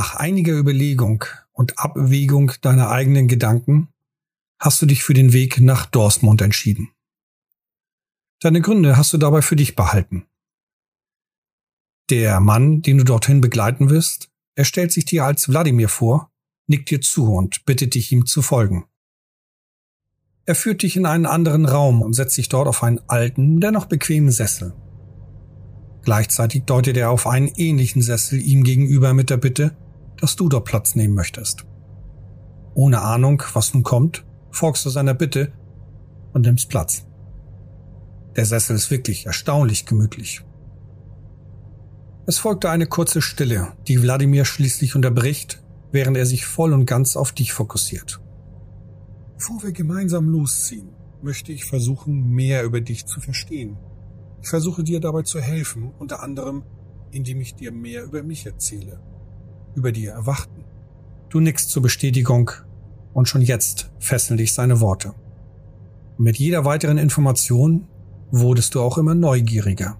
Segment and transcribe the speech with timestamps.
[0.00, 3.88] Nach einiger Überlegung und Abwägung deiner eigenen Gedanken
[4.58, 6.88] hast du dich für den Weg nach Dorsmond entschieden.
[8.40, 10.24] Deine Gründe hast du dabei für dich behalten.
[12.08, 16.32] Der Mann, den du dorthin begleiten wirst, er stellt sich dir als Wladimir vor,
[16.66, 18.86] nickt dir zu und bittet dich, ihm zu folgen.
[20.46, 23.84] Er führt dich in einen anderen Raum und setzt dich dort auf einen alten, dennoch
[23.84, 24.72] bequemen Sessel.
[26.04, 29.76] Gleichzeitig deutet er auf einen ähnlichen Sessel ihm gegenüber mit der Bitte,
[30.20, 31.64] dass du dort Platz nehmen möchtest.
[32.74, 35.52] Ohne Ahnung, was nun kommt, folgst du seiner Bitte
[36.32, 37.06] und nimmst Platz.
[38.36, 40.44] Der Sessel ist wirklich erstaunlich gemütlich.
[42.26, 47.16] Es folgte eine kurze Stille, die Wladimir schließlich unterbricht, während er sich voll und ganz
[47.16, 48.20] auf dich fokussiert.
[49.36, 50.90] Bevor wir gemeinsam losziehen,
[51.22, 53.78] möchte ich versuchen, mehr über dich zu verstehen.
[54.42, 56.62] Ich versuche dir dabei zu helfen, unter anderem,
[57.10, 59.00] indem ich dir mehr über mich erzähle,
[59.74, 60.64] über die Erwachten.
[61.28, 62.50] Du nickst zur Bestätigung
[63.12, 65.14] und schon jetzt fesseln dich seine Worte.
[66.18, 67.86] Mit jeder weiteren Information
[68.30, 69.96] wurdest du auch immer neugieriger.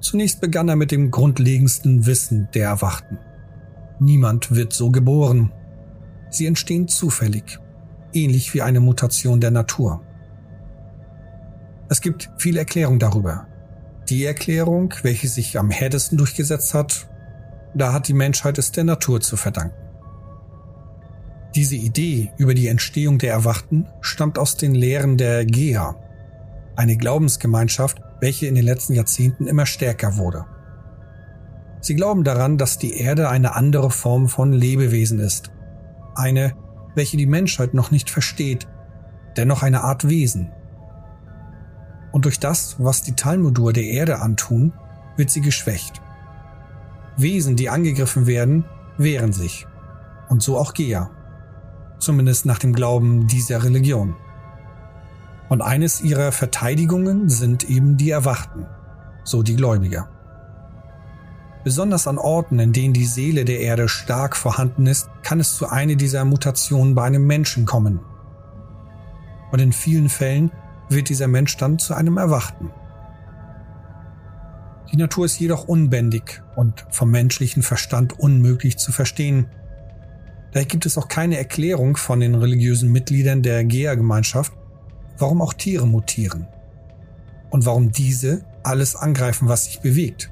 [0.00, 3.18] Zunächst begann er mit dem grundlegendsten Wissen der Erwachten.
[4.00, 5.52] Niemand wird so geboren.
[6.30, 7.58] Sie entstehen zufällig,
[8.12, 10.02] ähnlich wie eine Mutation der Natur.
[11.88, 13.46] Es gibt viele Erklärungen darüber.
[14.08, 17.08] Die Erklärung, welche sich am härtesten durchgesetzt hat,
[17.74, 19.76] da hat die Menschheit es der Natur zu verdanken.
[21.54, 25.96] Diese Idee über die Entstehung der Erwachten stammt aus den Lehren der Gea,
[26.76, 30.46] eine Glaubensgemeinschaft, welche in den letzten Jahrzehnten immer stärker wurde.
[31.80, 35.50] Sie glauben daran, dass die Erde eine andere Form von Lebewesen ist,
[36.14, 36.54] eine,
[36.94, 38.66] welche die Menschheit noch nicht versteht,
[39.36, 40.50] dennoch eine Art Wesen.
[42.10, 44.72] Und durch das, was die Talmudur der Erde antun,
[45.16, 46.00] wird sie geschwächt.
[47.16, 48.64] Wesen, die angegriffen werden,
[48.98, 49.66] wehren sich.
[50.28, 51.10] Und so auch Gea
[52.04, 54.14] zumindest nach dem Glauben dieser Religion.
[55.48, 58.66] Und eines ihrer Verteidigungen sind eben die Erwachten,
[59.24, 60.08] so die Gläubiger.
[61.64, 65.68] Besonders an Orten, in denen die Seele der Erde stark vorhanden ist, kann es zu
[65.68, 68.00] einer dieser Mutationen bei einem Menschen kommen.
[69.50, 70.50] Und in vielen Fällen
[70.90, 72.70] wird dieser Mensch dann zu einem Erwachten.
[74.92, 79.46] Die Natur ist jedoch unbändig und vom menschlichen Verstand unmöglich zu verstehen,
[80.54, 84.52] Daher gibt es auch keine Erklärung von den religiösen Mitgliedern der Gea-Gemeinschaft,
[85.18, 86.46] warum auch Tiere mutieren
[87.50, 90.30] und warum diese alles angreifen, was sich bewegt.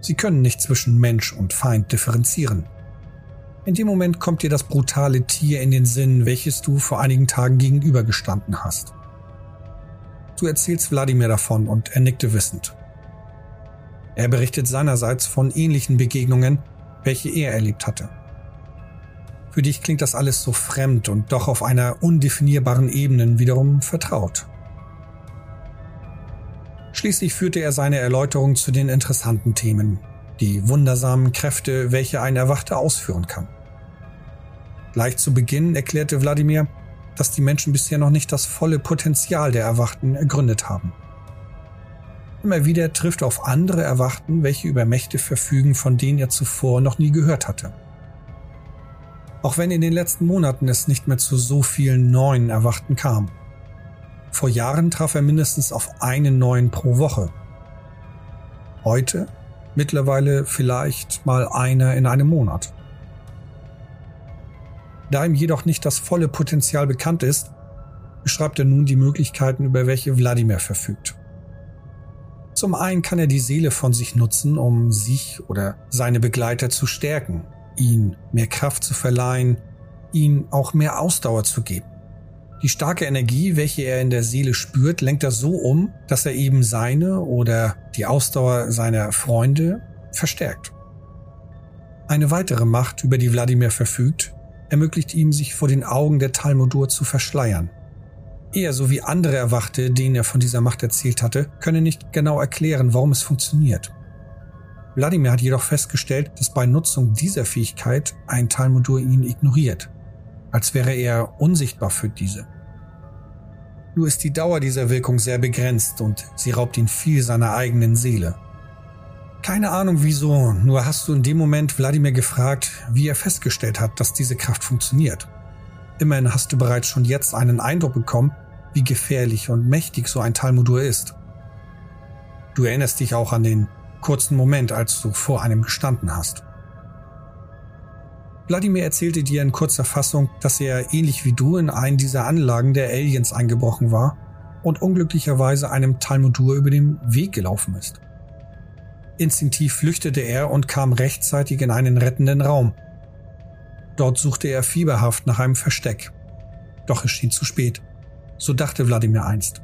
[0.00, 2.66] Sie können nicht zwischen Mensch und Feind differenzieren.
[3.64, 7.28] In dem Moment kommt dir das brutale Tier in den Sinn, welches du vor einigen
[7.28, 8.94] Tagen gegenübergestanden hast.
[10.40, 12.74] Du erzählst Wladimir davon und er nickte wissend.
[14.16, 16.58] Er berichtet seinerseits von ähnlichen Begegnungen,
[17.04, 18.08] welche er erlebt hatte.
[19.50, 24.46] Für dich klingt das alles so fremd und doch auf einer undefinierbaren Ebene wiederum vertraut.
[26.92, 30.00] Schließlich führte er seine Erläuterung zu den interessanten Themen,
[30.40, 33.48] die wundersamen Kräfte, welche ein Erwachter ausführen kann.
[34.92, 36.66] Gleich zu Beginn erklärte Wladimir,
[37.16, 40.92] dass die Menschen bisher noch nicht das volle Potenzial der Erwachten ergründet haben.
[42.42, 46.80] Immer wieder trifft er auf andere Erwachten, welche über Mächte verfügen, von denen er zuvor
[46.80, 47.72] noch nie gehört hatte.
[49.42, 53.30] Auch wenn in den letzten Monaten es nicht mehr zu so vielen neuen Erwachten kam.
[54.32, 57.30] Vor Jahren traf er mindestens auf einen neuen pro Woche.
[58.84, 59.26] Heute
[59.74, 62.72] mittlerweile vielleicht mal einer in einem Monat.
[65.10, 67.50] Da ihm jedoch nicht das volle Potenzial bekannt ist,
[68.22, 71.19] beschreibt er nun die Möglichkeiten, über welche Wladimir verfügt.
[72.60, 76.84] Zum einen kann er die Seele von sich nutzen, um sich oder seine Begleiter zu
[76.84, 77.46] stärken,
[77.78, 79.56] ihn mehr Kraft zu verleihen,
[80.12, 81.86] ihm auch mehr Ausdauer zu geben.
[82.62, 86.34] Die starke Energie, welche er in der Seele spürt, lenkt er so um, dass er
[86.34, 89.80] eben seine oder die Ausdauer seiner Freunde
[90.12, 90.74] verstärkt.
[92.08, 94.34] Eine weitere Macht, über die Wladimir verfügt,
[94.68, 97.70] ermöglicht ihm, sich vor den Augen der Talmudur zu verschleiern.
[98.52, 102.92] Er sowie andere Erwachte, denen er von dieser Macht erzählt hatte, können nicht genau erklären,
[102.92, 103.92] warum es funktioniert.
[104.96, 109.88] Wladimir hat jedoch festgestellt, dass bei Nutzung dieser Fähigkeit ein Talmudur ihn ignoriert,
[110.50, 112.48] als wäre er unsichtbar für diese.
[113.94, 117.94] Nur ist die Dauer dieser Wirkung sehr begrenzt und sie raubt ihn viel seiner eigenen
[117.94, 118.34] Seele.
[119.42, 123.98] Keine Ahnung wieso, nur hast du in dem Moment Wladimir gefragt, wie er festgestellt hat,
[124.00, 125.28] dass diese Kraft funktioniert.
[126.00, 128.32] Immerhin hast du bereits schon jetzt einen Eindruck bekommen,
[128.72, 131.14] wie gefährlich und mächtig so ein Talmudur ist.
[132.54, 133.68] Du erinnerst dich auch an den
[134.00, 136.42] kurzen Moment, als du vor einem gestanden hast.
[138.48, 142.72] Wladimir erzählte dir in kurzer Fassung, dass er ähnlich wie du in einen dieser Anlagen
[142.72, 144.16] der Aliens eingebrochen war
[144.62, 148.00] und unglücklicherweise einem Talmudur über den Weg gelaufen ist.
[149.18, 152.72] Instinktiv flüchtete er und kam rechtzeitig in einen rettenden Raum.
[154.00, 156.10] Dort suchte er fieberhaft nach einem Versteck.
[156.86, 157.82] Doch es schien zu spät.
[158.38, 159.60] So dachte Wladimir einst.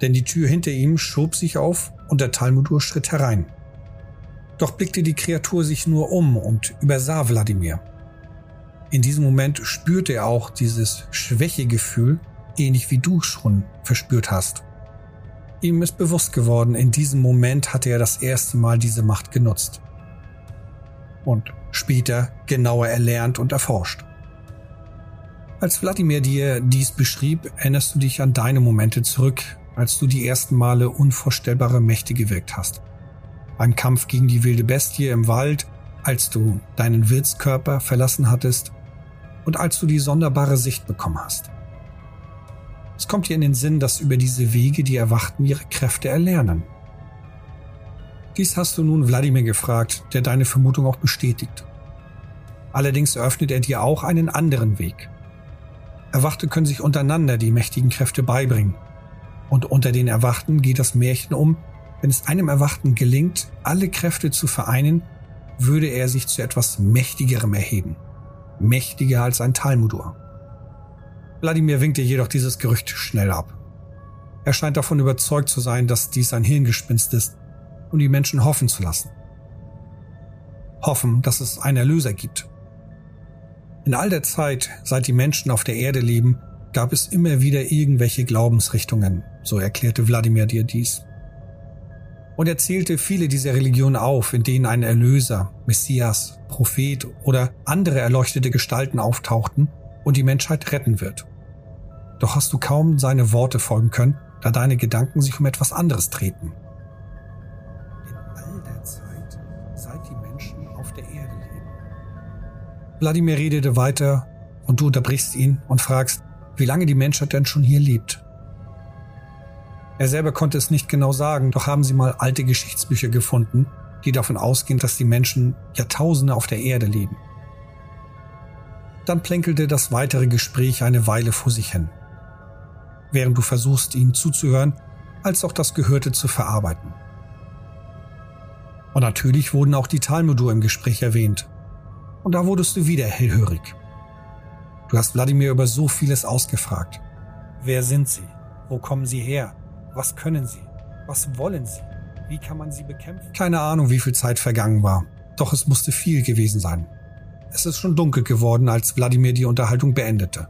[0.00, 3.46] Denn die Tür hinter ihm schob sich auf und der Talmudur schritt herein.
[4.58, 7.78] Doch blickte die Kreatur sich nur um und übersah Wladimir.
[8.90, 12.18] In diesem Moment spürte er auch dieses Schwächegefühl,
[12.58, 14.64] ähnlich wie du schon verspürt hast.
[15.60, 19.82] Ihm ist bewusst geworden, in diesem Moment hatte er das erste Mal diese Macht genutzt.
[21.26, 24.06] Und später genauer erlernt und erforscht.
[25.60, 29.42] Als Wladimir dir dies beschrieb, erinnerst du dich an deine Momente zurück,
[29.74, 32.80] als du die ersten Male unvorstellbare Mächte gewirkt hast.
[33.58, 35.66] Beim Kampf gegen die wilde Bestie im Wald,
[36.02, 38.72] als du deinen Wirtskörper verlassen hattest
[39.44, 41.50] und als du die sonderbare Sicht bekommen hast.
[42.96, 46.62] Es kommt dir in den Sinn, dass über diese Wege die Erwachten ihre Kräfte erlernen.
[48.36, 51.64] Dies hast du nun Wladimir gefragt, der deine Vermutung auch bestätigt.
[52.72, 55.08] Allerdings eröffnet er dir auch einen anderen Weg.
[56.12, 58.74] Erwachte können sich untereinander die mächtigen Kräfte beibringen.
[59.48, 61.56] Und unter den Erwachten geht das Märchen um,
[62.02, 65.02] wenn es einem Erwachten gelingt, alle Kräfte zu vereinen,
[65.58, 67.96] würde er sich zu etwas Mächtigerem erheben.
[68.60, 70.14] Mächtiger als ein Talmudur.
[71.40, 73.56] Wladimir winkte jedoch dieses Gerücht schnell ab.
[74.44, 77.36] Er scheint davon überzeugt zu sein, dass dies ein Hirngespinst ist,
[77.96, 79.08] um die Menschen hoffen zu lassen.
[80.82, 82.46] Hoffen, dass es einen Erlöser gibt.
[83.86, 86.38] In all der Zeit, seit die Menschen auf der Erde leben,
[86.74, 91.06] gab es immer wieder irgendwelche Glaubensrichtungen, so erklärte Wladimir dir dies.
[92.36, 97.98] Und er zählte viele dieser Religionen auf, in denen ein Erlöser, Messias, Prophet oder andere
[97.98, 99.68] erleuchtete Gestalten auftauchten
[100.04, 101.26] und die Menschheit retten wird.
[102.18, 106.10] Doch hast du kaum seine Worte folgen können, da deine Gedanken sich um etwas anderes
[106.10, 106.52] treten.
[113.00, 114.26] Wladimir redete weiter
[114.66, 116.22] und du unterbrichst ihn und fragst,
[116.56, 118.24] wie lange die Menschheit denn schon hier lebt.
[119.98, 123.66] Er selber konnte es nicht genau sagen, doch haben sie mal alte Geschichtsbücher gefunden,
[124.04, 127.16] die davon ausgehen, dass die Menschen Jahrtausende auf der Erde leben.
[129.04, 131.88] Dann plänkelte das weitere Gespräch eine Weile vor sich hin,
[133.12, 134.74] während du versuchst, ihnen zuzuhören,
[135.22, 136.92] als auch das Gehörte zu verarbeiten.
[138.94, 141.48] Und natürlich wurden auch die Talmudur im Gespräch erwähnt.
[142.26, 143.76] Und da wurdest du wieder hellhörig.
[144.88, 147.00] Du hast Wladimir über so vieles ausgefragt.
[147.62, 148.24] Wer sind sie?
[148.68, 149.54] Wo kommen sie her?
[149.94, 150.66] Was können sie?
[151.06, 151.82] Was wollen sie?
[152.28, 153.32] Wie kann man sie bekämpfen?
[153.32, 155.04] Keine Ahnung, wie viel Zeit vergangen war.
[155.36, 156.88] Doch es musste viel gewesen sein.
[157.52, 160.48] Es ist schon dunkel geworden, als Wladimir die Unterhaltung beendete.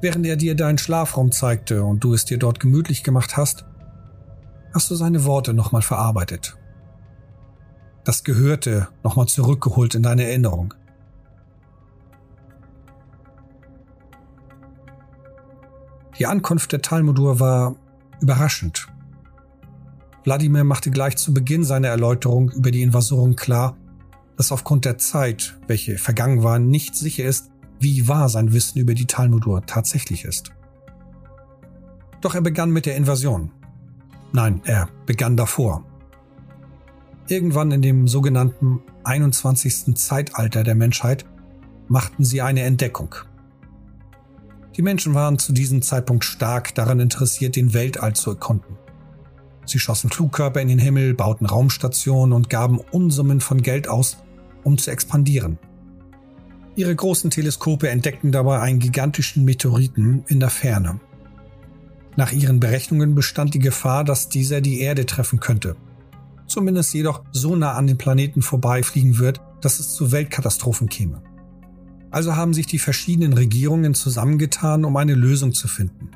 [0.00, 3.64] Während er dir deinen Schlafraum zeigte und du es dir dort gemütlich gemacht hast,
[4.72, 6.59] hast du seine Worte nochmal verarbeitet.
[8.04, 10.74] Das Gehörte nochmal zurückgeholt in deine Erinnerung.
[16.18, 17.76] Die Ankunft der Talmudur war
[18.20, 18.88] überraschend.
[20.24, 23.76] Wladimir machte gleich zu Beginn seiner Erläuterung über die Invasoren klar,
[24.36, 28.94] dass aufgrund der Zeit, welche vergangen war, nicht sicher ist, wie wahr sein Wissen über
[28.94, 30.52] die Talmudur tatsächlich ist.
[32.20, 33.50] Doch er begann mit der Invasion.
[34.32, 35.84] Nein, er begann davor.
[37.30, 39.94] Irgendwann in dem sogenannten 21.
[39.94, 41.24] Zeitalter der Menschheit
[41.86, 43.14] machten sie eine Entdeckung.
[44.76, 48.76] Die Menschen waren zu diesem Zeitpunkt stark daran interessiert, den Weltall zu erkunden.
[49.64, 54.16] Sie schossen Flugkörper in den Himmel, bauten Raumstationen und gaben Unsummen von Geld aus,
[54.64, 55.56] um zu expandieren.
[56.74, 60.98] Ihre großen Teleskope entdeckten dabei einen gigantischen Meteoriten in der Ferne.
[62.16, 65.76] Nach ihren Berechnungen bestand die Gefahr, dass dieser die Erde treffen könnte.
[66.50, 71.22] Zumindest jedoch so nah an den Planeten vorbeifliegen wird, dass es zu Weltkatastrophen käme.
[72.10, 76.10] Also haben sich die verschiedenen Regierungen zusammengetan, um eine Lösung zu finden.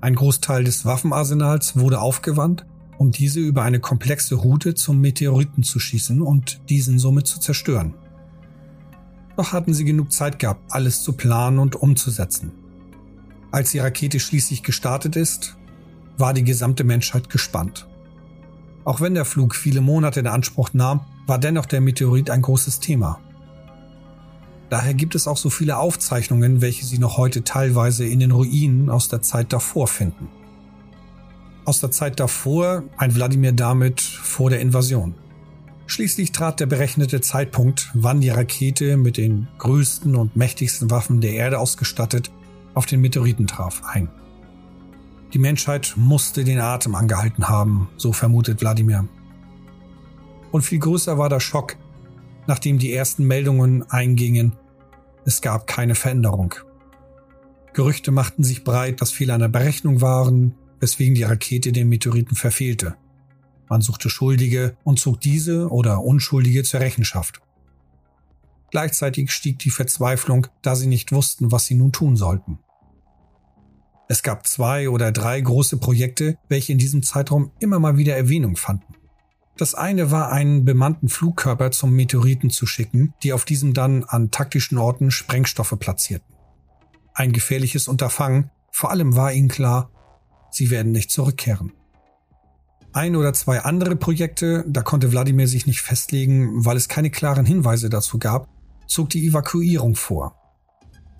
[0.00, 2.66] Ein Großteil des Waffenarsenals wurde aufgewandt
[3.00, 7.94] um diese über eine komplexe Route zum Meteoriten zu schießen und diesen somit zu zerstören.
[9.38, 12.52] Doch hatten sie genug Zeit gehabt, alles zu planen und umzusetzen.
[13.52, 15.56] Als die Rakete schließlich gestartet ist,
[16.18, 17.88] war die gesamte Menschheit gespannt.
[18.84, 22.80] Auch wenn der Flug viele Monate in Anspruch nahm, war dennoch der Meteorit ein großes
[22.80, 23.20] Thema.
[24.70, 28.88] Daher gibt es auch so viele Aufzeichnungen, welche Sie noch heute teilweise in den Ruinen
[28.88, 30.28] aus der Zeit davor finden.
[31.64, 35.14] aus der Zeit davor, ein Wladimir damit vor der Invasion.
[35.86, 41.32] Schließlich trat der berechnete Zeitpunkt, wann die Rakete mit den größten und mächtigsten Waffen der
[41.32, 42.30] Erde ausgestattet
[42.74, 44.08] auf den Meteoriten traf, ein.
[45.32, 49.08] Die Menschheit musste den Atem angehalten haben, so vermutet Wladimir.
[50.50, 51.76] Und viel größer war der Schock,
[52.46, 54.56] nachdem die ersten Meldungen eingingen,
[55.24, 56.54] es gab keine Veränderung.
[57.72, 62.34] Gerüchte machten sich breit, dass Fehler an der Berechnung waren, weswegen die Rakete den Meteoriten
[62.34, 62.96] verfehlte.
[63.68, 67.40] Man suchte Schuldige und zog diese oder Unschuldige zur Rechenschaft.
[68.72, 72.58] Gleichzeitig stieg die Verzweiflung, da sie nicht wussten, was sie nun tun sollten.
[74.10, 78.56] Es gab zwei oder drei große Projekte, welche in diesem Zeitraum immer mal wieder Erwähnung
[78.56, 78.96] fanden.
[79.56, 84.32] Das eine war, einen bemannten Flugkörper zum Meteoriten zu schicken, die auf diesem dann an
[84.32, 86.34] taktischen Orten Sprengstoffe platzierten.
[87.14, 89.92] Ein gefährliches Unterfangen, vor allem war ihnen klar,
[90.50, 91.72] sie werden nicht zurückkehren.
[92.92, 97.46] Ein oder zwei andere Projekte, da konnte Wladimir sich nicht festlegen, weil es keine klaren
[97.46, 98.48] Hinweise dazu gab,
[98.88, 100.39] zog die Evakuierung vor.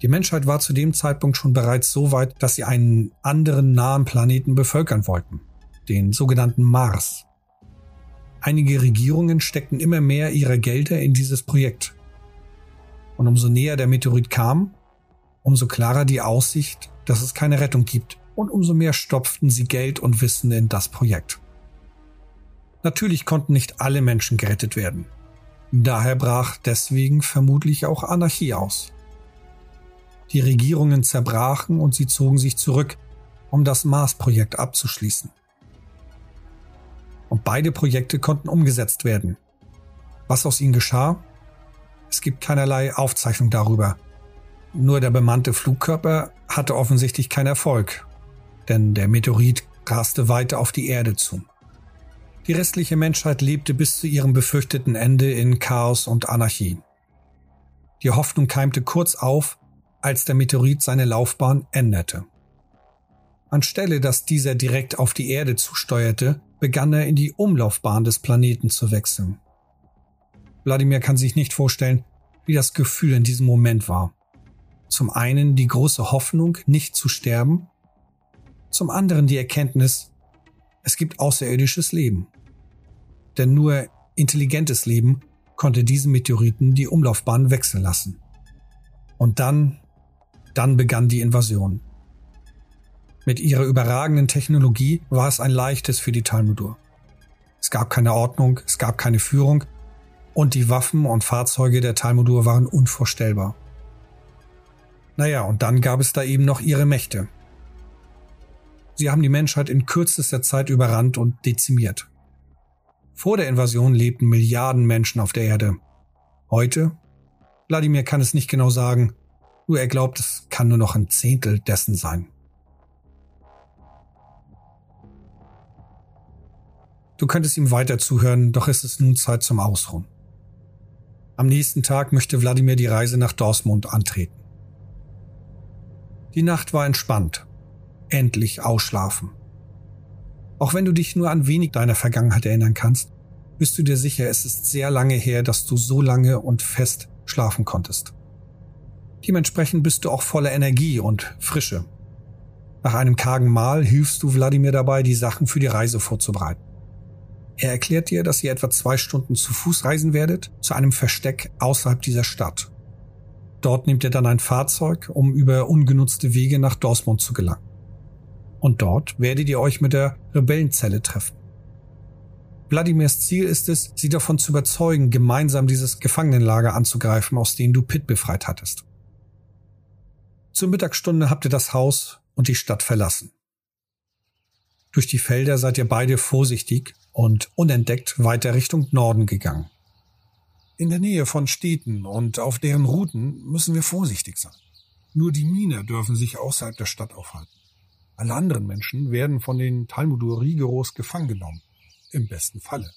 [0.03, 4.05] Die Menschheit war zu dem Zeitpunkt schon bereits so weit, dass sie einen anderen nahen
[4.05, 5.41] Planeten bevölkern wollten,
[5.89, 7.27] den sogenannten Mars.
[8.41, 11.95] Einige Regierungen steckten immer mehr ihre Gelder in dieses Projekt.
[13.19, 14.75] Und umso näher der Meteorit kam,
[15.43, 19.99] umso klarer die Aussicht, dass es keine Rettung gibt, und umso mehr stopften sie Geld
[19.99, 21.41] und Wissen in das Projekt.
[22.83, 25.05] Natürlich konnten nicht alle Menschen gerettet werden.
[25.73, 28.93] Daher brach deswegen vermutlich auch Anarchie aus.
[30.33, 32.97] Die Regierungen zerbrachen und sie zogen sich zurück,
[33.51, 35.31] um das Mars-Projekt abzuschließen.
[37.29, 39.37] Und beide Projekte konnten umgesetzt werden.
[40.29, 41.23] Was aus ihnen geschah?
[42.11, 43.97] Es gibt keinerlei Aufzeichnung darüber.
[44.73, 48.07] Nur der bemannte Flugkörper hatte offensichtlich keinen Erfolg,
[48.69, 51.43] denn der Meteorit raste weiter auf die Erde zu.
[52.47, 56.79] Die restliche Menschheit lebte bis zu ihrem befürchteten Ende in Chaos und Anarchie.
[58.03, 59.59] Die Hoffnung keimte kurz auf,
[60.03, 62.25] als der Meteorit seine Laufbahn änderte.
[63.51, 68.71] Anstelle, dass dieser direkt auf die Erde zusteuerte, begann er in die Umlaufbahn des Planeten
[68.71, 69.41] zu wechseln.
[70.65, 72.05] Wladimir kann sich nicht vorstellen,
[72.47, 74.15] wie das Gefühl in diesem Moment war.
[74.89, 77.69] Zum einen die große Hoffnung, nicht zu sterben,
[78.71, 80.13] zum anderen die Erkenntnis,
[80.83, 82.29] es gibt außerirdisches Leben.
[83.37, 85.21] Denn nur intelligentes Leben
[85.57, 88.21] konnte diesen Meteoriten die Umlaufbahn wechseln lassen.
[89.19, 89.81] Und dann,
[90.55, 91.81] dann begann die Invasion.
[93.27, 96.77] Mit ihrer überragenden Technologie war es ein leichtes für die Talmudur.
[97.61, 99.65] Es gab keine Ordnung, es gab keine Führung
[100.35, 103.55] und die Waffen und Fahrzeuge der Talmudur waren unvorstellbar.
[105.17, 107.29] Naja, und dann gab es da eben noch ihre Mächte,
[109.01, 112.11] Sie haben die Menschheit in kürzester Zeit überrannt und dezimiert.
[113.15, 115.77] Vor der Invasion lebten Milliarden Menschen auf der Erde.
[116.51, 116.93] Heute?
[117.67, 119.15] Wladimir kann es nicht genau sagen,
[119.71, 122.27] nur er glaubt, es kann nur noch ein Zehntel dessen sein.
[127.19, 130.09] Du könntest ihm weiter zuhören, doch ist es nun Zeit zum Ausruhen.
[131.37, 134.35] Am nächsten Tag möchte Wladimir die Reise nach Dortmund antreten.
[136.35, 137.47] Die Nacht war entspannt
[138.09, 139.31] endlich ausschlafen.
[140.59, 143.13] Auch wenn du dich nur an wenig deiner Vergangenheit erinnern kannst,
[143.57, 147.09] bist du dir sicher, es ist sehr lange her, dass du so lange und fest
[147.25, 148.15] schlafen konntest.
[149.27, 151.85] Dementsprechend bist du auch voller Energie und Frische.
[152.83, 156.63] Nach einem kargen Mahl hilfst du Wladimir dabei, die Sachen für die Reise vorzubereiten.
[157.57, 161.51] Er erklärt dir, dass ihr etwa zwei Stunden zu Fuß reisen werdet, zu einem Versteck
[161.59, 162.73] außerhalb dieser Stadt.
[163.61, 167.71] Dort nehmt ihr dann ein Fahrzeug, um über ungenutzte Wege nach Dortmund zu gelangen
[168.61, 171.37] und dort werdet ihr euch mit der Rebellenzelle treffen.
[172.69, 177.83] Wladimirs Ziel ist es, sie davon zu überzeugen, gemeinsam dieses Gefangenenlager anzugreifen, aus dem du
[177.83, 178.85] Pitt befreit hattest.
[180.53, 183.33] Zur Mittagsstunde habt ihr das Haus und die Stadt verlassen.
[184.93, 189.71] Durch die Felder seid ihr beide vorsichtig und unentdeckt weiter Richtung Norden gegangen.
[190.77, 194.55] In der Nähe von Städten und auf deren Routen müssen wir vorsichtig sein.
[195.13, 197.53] Nur die Miner dürfen sich außerhalb der Stadt aufhalten.
[198.17, 201.63] Alle anderen Menschen werden von den Talmudur rigoros gefangen genommen.
[202.13, 202.91] Im besten Falle.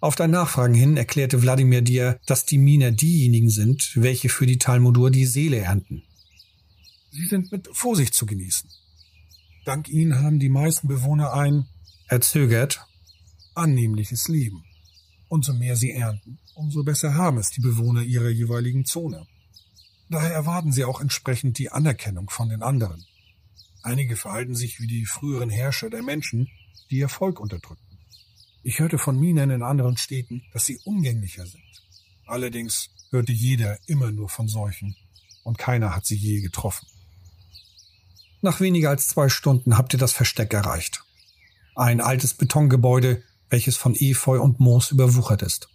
[0.00, 4.56] Auf dein Nachfragen hin erklärte Wladimir dir, dass die Miner diejenigen sind, welche für die
[4.56, 6.02] Talmudur die Seele ernten.
[7.10, 8.70] Sie sind mit Vorsicht zu genießen.
[9.66, 11.66] Dank ihnen haben die meisten Bewohner ein,
[12.08, 12.86] er zögert,
[13.54, 14.64] annehmliches Leben.
[15.28, 19.26] Umso mehr sie ernten, umso besser haben es die Bewohner ihrer jeweiligen Zone.
[20.08, 23.04] Daher erwarten sie auch entsprechend die Anerkennung von den anderen.
[23.82, 26.48] Einige verhalten sich wie die früheren Herrscher der Menschen,
[26.90, 27.89] die ihr Volk unterdrückten.
[28.62, 31.62] Ich hörte von Minen in anderen Städten, dass sie umgänglicher sind.
[32.26, 34.94] Allerdings hörte jeder immer nur von solchen
[35.44, 36.86] und keiner hat sie je getroffen.
[38.42, 41.02] Nach weniger als zwei Stunden habt ihr das Versteck erreicht.
[41.74, 45.68] Ein altes Betongebäude, welches von Efeu und Moos überwuchert ist.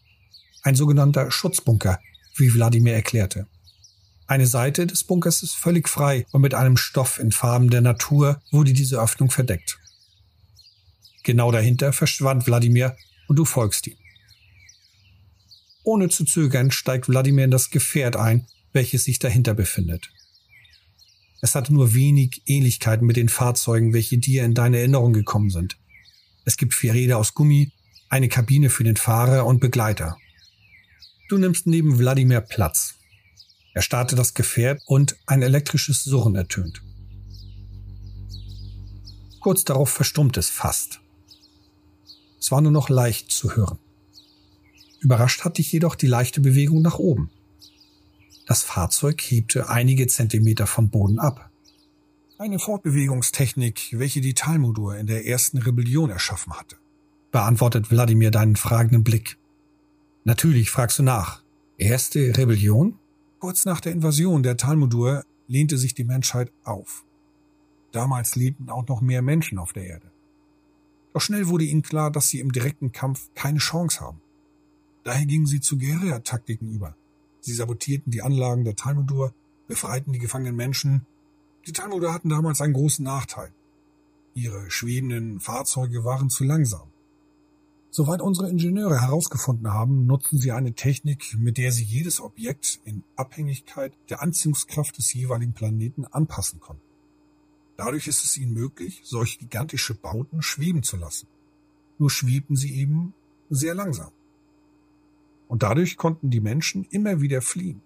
[0.61, 1.99] Ein sogenannter Schutzbunker,
[2.35, 3.47] wie Wladimir erklärte.
[4.27, 8.41] Eine Seite des Bunkers ist völlig frei und mit einem Stoff in Farben der Natur
[8.51, 9.79] wurde diese Öffnung verdeckt.
[11.25, 12.95] Genau dahinter verschwand Wladimir
[13.27, 13.97] und du folgst ihm.
[15.83, 20.11] Ohne zu zögern steigt Wladimir in das Gefährt ein, welches sich dahinter befindet.
[21.41, 25.77] Es hat nur wenig Ähnlichkeiten mit den Fahrzeugen, welche dir in deine Erinnerung gekommen sind.
[26.45, 27.71] Es gibt vier Räder aus Gummi,
[28.07, 30.17] eine Kabine für den Fahrer und Begleiter.
[31.27, 32.95] Du nimmst neben Wladimir Platz.
[33.73, 36.83] Er startet das Gefährt und ein elektrisches Surren ertönt.
[39.39, 41.01] Kurz darauf verstummt es fast.
[42.45, 43.79] Es war nur noch leicht zu hören.
[44.99, 47.31] Überrascht hat dich jedoch die leichte Bewegung nach oben.
[48.45, 51.49] Das Fahrzeug hebte einige Zentimeter vom Boden ab.
[52.37, 56.75] Eine Fortbewegungstechnik, welche die Talmudur in der ersten Rebellion erschaffen hatte,
[57.31, 59.39] beantwortet Wladimir deinen fragenden Blick.
[60.23, 61.41] Natürlich fragst du nach.
[61.79, 62.99] Erste Rebellion?
[63.39, 67.05] Kurz nach der Invasion der Talmudur lehnte sich die Menschheit auf.
[67.91, 70.11] Damals lebten auch noch mehr Menschen auf der Erde.
[71.15, 74.19] Doch schnell wurde ihnen klar, dass sie im direkten Kampf keine Chance haben.
[75.05, 76.93] Daher gingen sie zu Guerilla-Taktiken über.
[77.39, 79.33] Sie sabotierten die Anlagen der Talmudur,
[79.69, 81.05] befreiten die gefangenen Menschen.
[81.65, 83.53] Die Talmudur hatten damals einen großen Nachteil.
[84.33, 86.89] Ihre schwebenden Fahrzeuge waren zu langsam.
[87.91, 93.05] Soweit unsere Ingenieure herausgefunden haben, nutzen sie eine Technik, mit der sie jedes Objekt in
[93.15, 96.83] Abhängigkeit der Anziehungskraft des jeweiligen Planeten anpassen konnten.
[97.77, 101.27] Dadurch ist es ihnen möglich, solch gigantische Bauten schweben zu lassen.
[101.97, 103.13] Nur schwebten sie eben
[103.49, 104.11] sehr langsam
[105.47, 107.81] und dadurch konnten die Menschen immer wieder fliehen.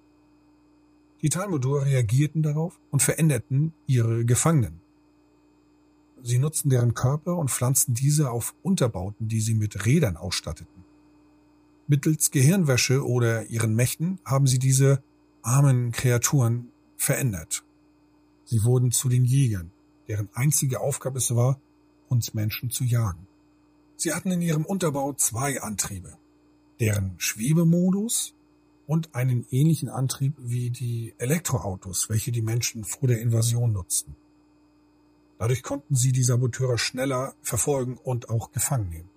[1.21, 4.79] Die Talmudur reagierten darauf und veränderten ihre Gefangenen.
[6.21, 10.83] Sie nutzten deren Körper und pflanzten diese auf Unterbauten, die sie mit Rädern ausstatteten.
[11.87, 15.01] Mittels Gehirnwäsche oder ihren Mächten haben sie diese
[15.41, 17.63] armen Kreaturen verändert.
[18.45, 19.71] Sie wurden zu den Jägern,
[20.09, 21.61] deren einzige Aufgabe es war,
[22.09, 23.27] uns Menschen zu jagen.
[23.95, 26.17] Sie hatten in ihrem Unterbau zwei Antriebe
[26.79, 28.33] deren Schwebemodus
[28.87, 34.15] und einen ähnlichen Antrieb wie die Elektroautos, welche die Menschen vor der Invasion nutzten.
[35.37, 39.09] Dadurch konnten sie die Saboteure schneller verfolgen und auch gefangen nehmen.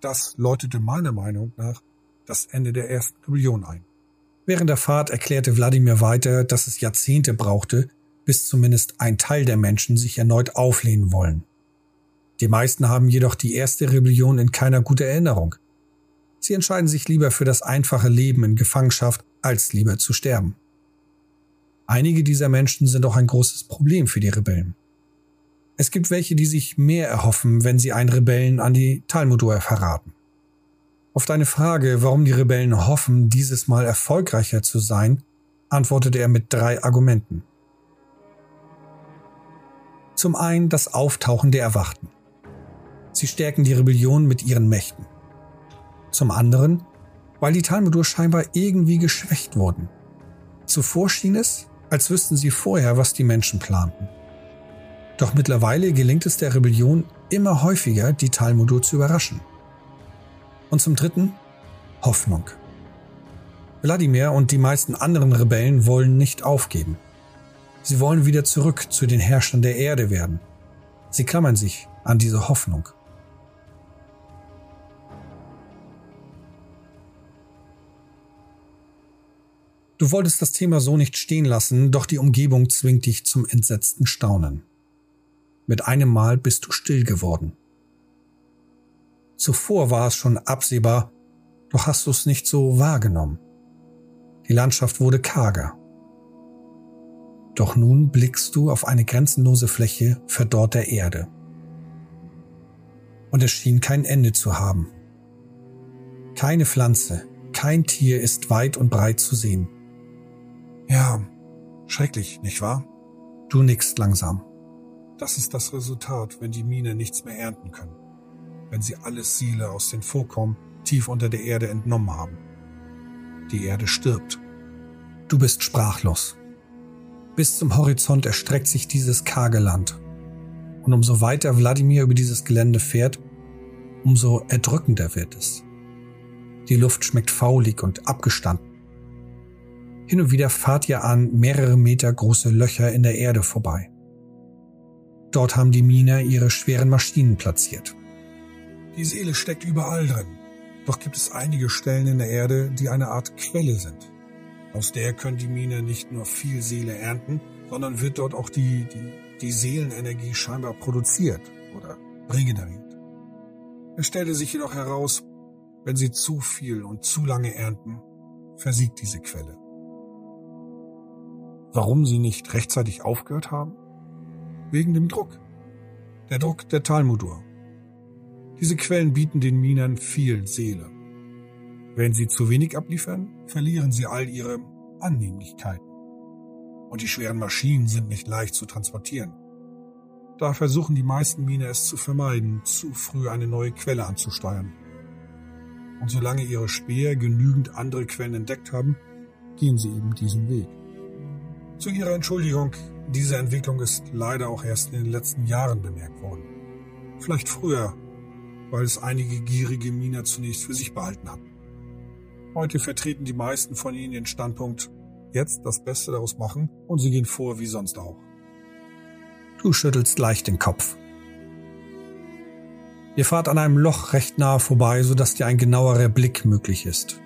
[0.00, 1.82] Das läutete meiner Meinung nach
[2.26, 3.84] das Ende der ersten Rebellion ein.
[4.46, 7.88] Während der Fahrt erklärte Wladimir weiter, dass es Jahrzehnte brauchte,
[8.24, 11.44] bis zumindest ein Teil der Menschen sich erneut auflehnen wollen.
[12.40, 15.54] Die meisten haben jedoch die erste Rebellion in keiner guten Erinnerung.
[16.40, 20.56] Sie entscheiden sich lieber für das einfache Leben in Gefangenschaft, als lieber zu sterben.
[21.86, 24.74] Einige dieser Menschen sind auch ein großes Problem für die Rebellen.
[25.76, 30.12] Es gibt welche, die sich mehr erhoffen, wenn sie einen Rebellen an die Talmudur verraten.
[31.14, 35.22] Auf deine Frage, warum die Rebellen hoffen, dieses Mal erfolgreicher zu sein,
[35.68, 37.44] antwortete er mit drei Argumenten.
[40.24, 42.08] Zum einen das Auftauchen der Erwachten.
[43.12, 45.04] Sie stärken die Rebellion mit ihren Mächten.
[46.12, 46.82] Zum anderen,
[47.40, 49.90] weil die Talmudur scheinbar irgendwie geschwächt wurden.
[50.64, 54.08] Zuvor schien es, als wüssten sie vorher, was die Menschen planten.
[55.18, 59.42] Doch mittlerweile gelingt es der Rebellion immer häufiger, die Talmudur zu überraschen.
[60.70, 61.34] Und zum Dritten
[62.00, 62.48] Hoffnung.
[63.82, 66.96] Wladimir und die meisten anderen Rebellen wollen nicht aufgeben.
[67.84, 70.40] Sie wollen wieder zurück zu den Herrschern der Erde werden.
[71.10, 72.88] Sie klammern sich an diese Hoffnung.
[79.98, 84.06] Du wolltest das Thema so nicht stehen lassen, doch die Umgebung zwingt dich zum entsetzten
[84.06, 84.64] Staunen.
[85.66, 87.52] Mit einem Mal bist du still geworden.
[89.36, 91.12] Zuvor war es schon absehbar,
[91.68, 93.38] doch hast du es nicht so wahrgenommen.
[94.48, 95.78] Die Landschaft wurde karger.
[97.54, 101.28] Doch nun blickst du auf eine grenzenlose Fläche verdorrter Erde.
[103.30, 104.88] Und es schien kein Ende zu haben.
[106.34, 109.68] Keine Pflanze, kein Tier ist weit und breit zu sehen.
[110.88, 111.22] Ja,
[111.86, 112.84] schrecklich, nicht wahr?
[113.48, 114.42] Du nickst langsam.
[115.18, 117.94] Das ist das Resultat, wenn die Mine nichts mehr ernten können.
[118.70, 122.36] Wenn sie alles Siele aus den Vorkommen tief unter der Erde entnommen haben.
[123.52, 124.40] Die Erde stirbt.
[125.28, 126.36] Du bist sprachlos.
[127.36, 129.98] Bis zum Horizont erstreckt sich dieses karge Land.
[130.82, 133.18] Und umso weiter Wladimir über dieses Gelände fährt,
[134.04, 135.64] umso erdrückender wird es.
[136.68, 138.66] Die Luft schmeckt faulig und abgestanden.
[140.06, 143.90] Hin und wieder fahrt ihr an mehrere Meter große Löcher in der Erde vorbei.
[145.32, 147.96] Dort haben die Miner ihre schweren Maschinen platziert.
[148.96, 150.26] Die Seele steckt überall drin.
[150.86, 154.12] Doch gibt es einige Stellen in der Erde, die eine Art Quelle sind.
[154.74, 158.86] Aus der können die Miner nicht nur viel Seele ernten, sondern wird dort auch die,
[158.92, 161.40] die, die Seelenenergie scheinbar produziert
[161.76, 161.96] oder
[162.28, 162.82] regeneriert.
[163.96, 165.24] Es stellte sich jedoch heraus,
[165.84, 168.00] wenn sie zu viel und zu lange ernten,
[168.56, 169.56] versiegt diese Quelle.
[171.72, 173.76] Warum sie nicht rechtzeitig aufgehört haben?
[174.74, 175.38] wegen dem Druck.
[176.30, 177.42] Der Druck der Talmudur.
[178.60, 180.90] Diese Quellen bieten den Minern viel Seele.
[181.96, 184.58] Wenn sie zu wenig abliefern, verlieren sie all ihre
[185.00, 185.86] Annehmlichkeiten.
[186.90, 189.32] Und die schweren Maschinen sind nicht leicht zu transportieren.
[190.38, 194.72] Da versuchen die meisten Miner es zu vermeiden, zu früh eine neue Quelle anzusteuern.
[196.00, 198.96] Und solange ihre Speer genügend andere Quellen entdeckt haben,
[199.56, 200.66] gehen sie eben diesen Weg.
[201.78, 202.72] Zu ihrer Entschuldigung,
[203.08, 206.42] diese Entwicklung ist leider auch erst in den letzten Jahren bemerkt worden.
[207.20, 207.94] Vielleicht früher,
[208.70, 211.53] weil es einige gierige Miner zunächst für sich behalten hatten.
[212.54, 214.88] Heute vertreten die meisten von ihnen den Standpunkt,
[215.32, 218.16] jetzt das Beste daraus machen und sie gehen vor wie sonst auch.
[219.60, 220.96] Du schüttelst leicht den Kopf.
[223.16, 227.20] Ihr fahrt an einem Loch recht nahe vorbei, sodass dir ein genauerer Blick möglich ist.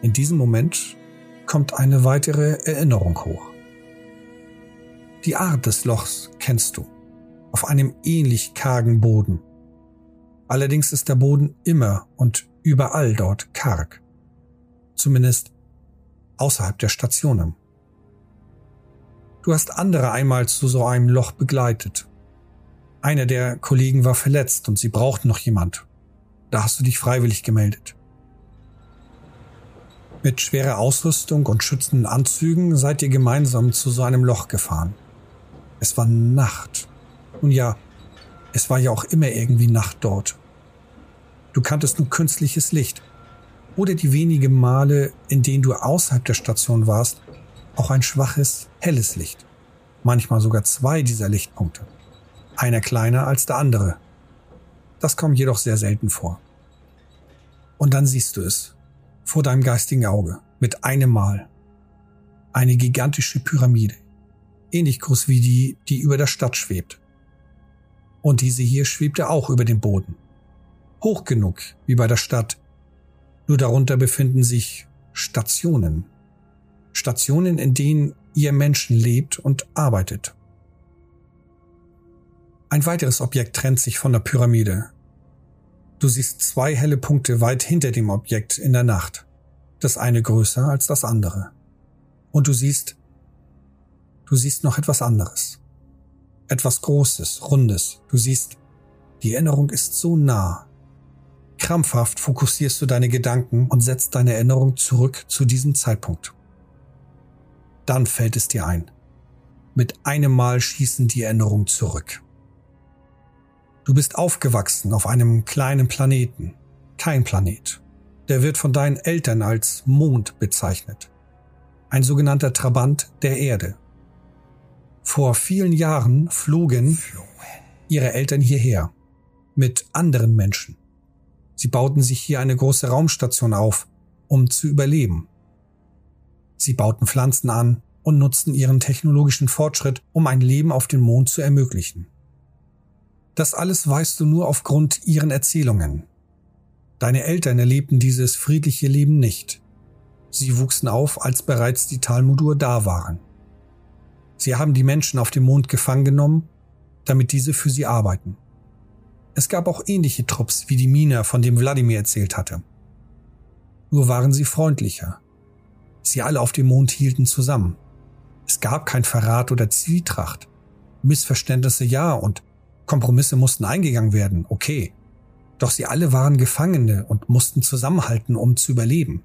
[0.00, 0.96] In diesem Moment
[1.46, 3.50] kommt eine weitere Erinnerung hoch.
[5.24, 6.86] Die Art des Lochs kennst du,
[7.52, 9.40] auf einem ähnlich kargen Boden.
[10.48, 14.03] Allerdings ist der Boden immer und überall dort karg.
[14.94, 15.52] Zumindest
[16.36, 17.54] außerhalb der Stationen.
[19.42, 22.08] Du hast andere einmal zu so einem Loch begleitet.
[23.02, 25.84] Einer der Kollegen war verletzt und sie brauchten noch jemand.
[26.50, 27.94] Da hast du dich freiwillig gemeldet.
[30.22, 34.94] Mit schwerer Ausrüstung und schützenden Anzügen seid ihr gemeinsam zu so einem Loch gefahren.
[35.80, 36.88] Es war Nacht.
[37.42, 37.76] Nun ja,
[38.54, 40.38] es war ja auch immer irgendwie Nacht dort.
[41.52, 43.02] Du kanntest nur künstliches Licht.
[43.76, 47.20] Oder die wenigen Male, in denen du außerhalb der Station warst,
[47.76, 49.44] auch ein schwaches, helles Licht.
[50.02, 51.86] Manchmal sogar zwei dieser Lichtpunkte.
[52.56, 53.96] Einer kleiner als der andere.
[55.00, 56.40] Das kommt jedoch sehr selten vor.
[57.78, 58.76] Und dann siehst du es.
[59.24, 60.38] Vor deinem geistigen Auge.
[60.60, 61.48] Mit einem Mal.
[62.52, 63.94] Eine gigantische Pyramide
[64.74, 67.00] ähnlich groß wie die, die über der Stadt schwebt.
[68.22, 70.16] Und diese hier schwebte auch über dem Boden.
[71.02, 72.58] Hoch genug wie bei der Stadt.
[73.46, 76.06] Nur darunter befinden sich Stationen.
[76.92, 80.34] Stationen, in denen ihr Menschen lebt und arbeitet.
[82.68, 84.90] Ein weiteres Objekt trennt sich von der Pyramide.
[85.98, 89.26] Du siehst zwei helle Punkte weit hinter dem Objekt in der Nacht.
[89.80, 91.52] Das eine größer als das andere.
[92.32, 92.96] Und du siehst
[94.26, 95.60] Du siehst noch etwas anderes.
[96.48, 98.00] Etwas Großes, Rundes.
[98.08, 98.56] Du siehst,
[99.22, 100.66] die Erinnerung ist so nah.
[101.64, 106.34] Krampfhaft fokussierst du deine Gedanken und setzt deine Erinnerung zurück zu diesem Zeitpunkt.
[107.86, 108.90] Dann fällt es dir ein.
[109.74, 112.22] Mit einem Mal schießen die Erinnerungen zurück.
[113.84, 116.54] Du bist aufgewachsen auf einem kleinen Planeten.
[116.98, 117.80] Kein Planet.
[118.28, 121.10] Der wird von deinen Eltern als Mond bezeichnet.
[121.88, 123.78] Ein sogenannter Trabant der Erde.
[125.02, 126.98] Vor vielen Jahren flogen
[127.88, 128.92] ihre Eltern hierher
[129.54, 130.76] mit anderen Menschen.
[131.54, 133.86] Sie bauten sich hier eine große Raumstation auf,
[134.28, 135.28] um zu überleben.
[136.56, 141.28] Sie bauten Pflanzen an und nutzten ihren technologischen Fortschritt, um ein Leben auf dem Mond
[141.28, 142.06] zu ermöglichen.
[143.34, 146.04] Das alles weißt du nur aufgrund ihren Erzählungen.
[146.98, 149.60] Deine Eltern erlebten dieses friedliche Leben nicht.
[150.30, 153.18] Sie wuchsen auf, als bereits die Talmudur da waren.
[154.36, 156.48] Sie haben die Menschen auf dem Mond gefangen genommen,
[157.04, 158.36] damit diese für sie arbeiten.
[159.34, 162.62] Es gab auch ähnliche Trupps wie die Miner, von dem Wladimir erzählt hatte.
[163.90, 165.20] Nur waren sie freundlicher.
[166.02, 167.76] Sie alle auf dem Mond hielten zusammen.
[168.46, 170.48] Es gab kein Verrat oder Zwietracht.
[171.02, 172.42] Missverständnisse ja und
[172.86, 174.92] Kompromisse mussten eingegangen werden, okay.
[175.58, 179.22] Doch sie alle waren Gefangene und mussten zusammenhalten, um zu überleben.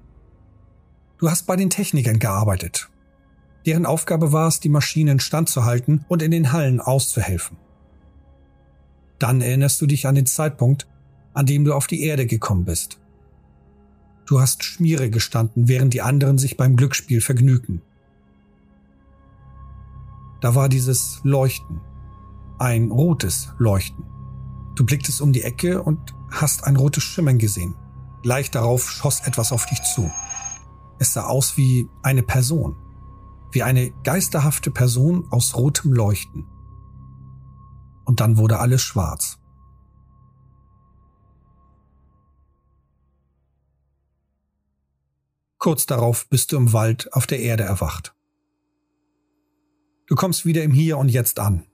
[1.18, 2.90] Du hast bei den Technikern gearbeitet
[3.66, 7.58] Deren Aufgabe war es, die Maschinen standzuhalten und in den Hallen auszuhelfen.
[9.20, 10.88] Dann erinnerst du dich an den Zeitpunkt,
[11.32, 12.98] an dem du auf die Erde gekommen bist.
[14.26, 17.82] Du hast Schmiere gestanden, während die anderen sich beim Glücksspiel vergnügten.
[20.40, 21.80] Da war dieses Leuchten.
[22.58, 24.04] Ein rotes Leuchten.
[24.74, 27.74] Du blicktest um die Ecke und hast ein rotes Schimmern gesehen.
[28.22, 30.10] Gleich darauf schoss etwas auf dich zu.
[30.98, 32.76] Es sah aus wie eine Person.
[33.52, 36.46] Wie eine geisterhafte Person aus rotem Leuchten.
[38.10, 39.38] Und dann wurde alles schwarz.
[45.58, 48.12] Kurz darauf bist du im Wald auf der Erde erwacht.
[50.08, 51.68] Du kommst wieder im Hier und Jetzt an.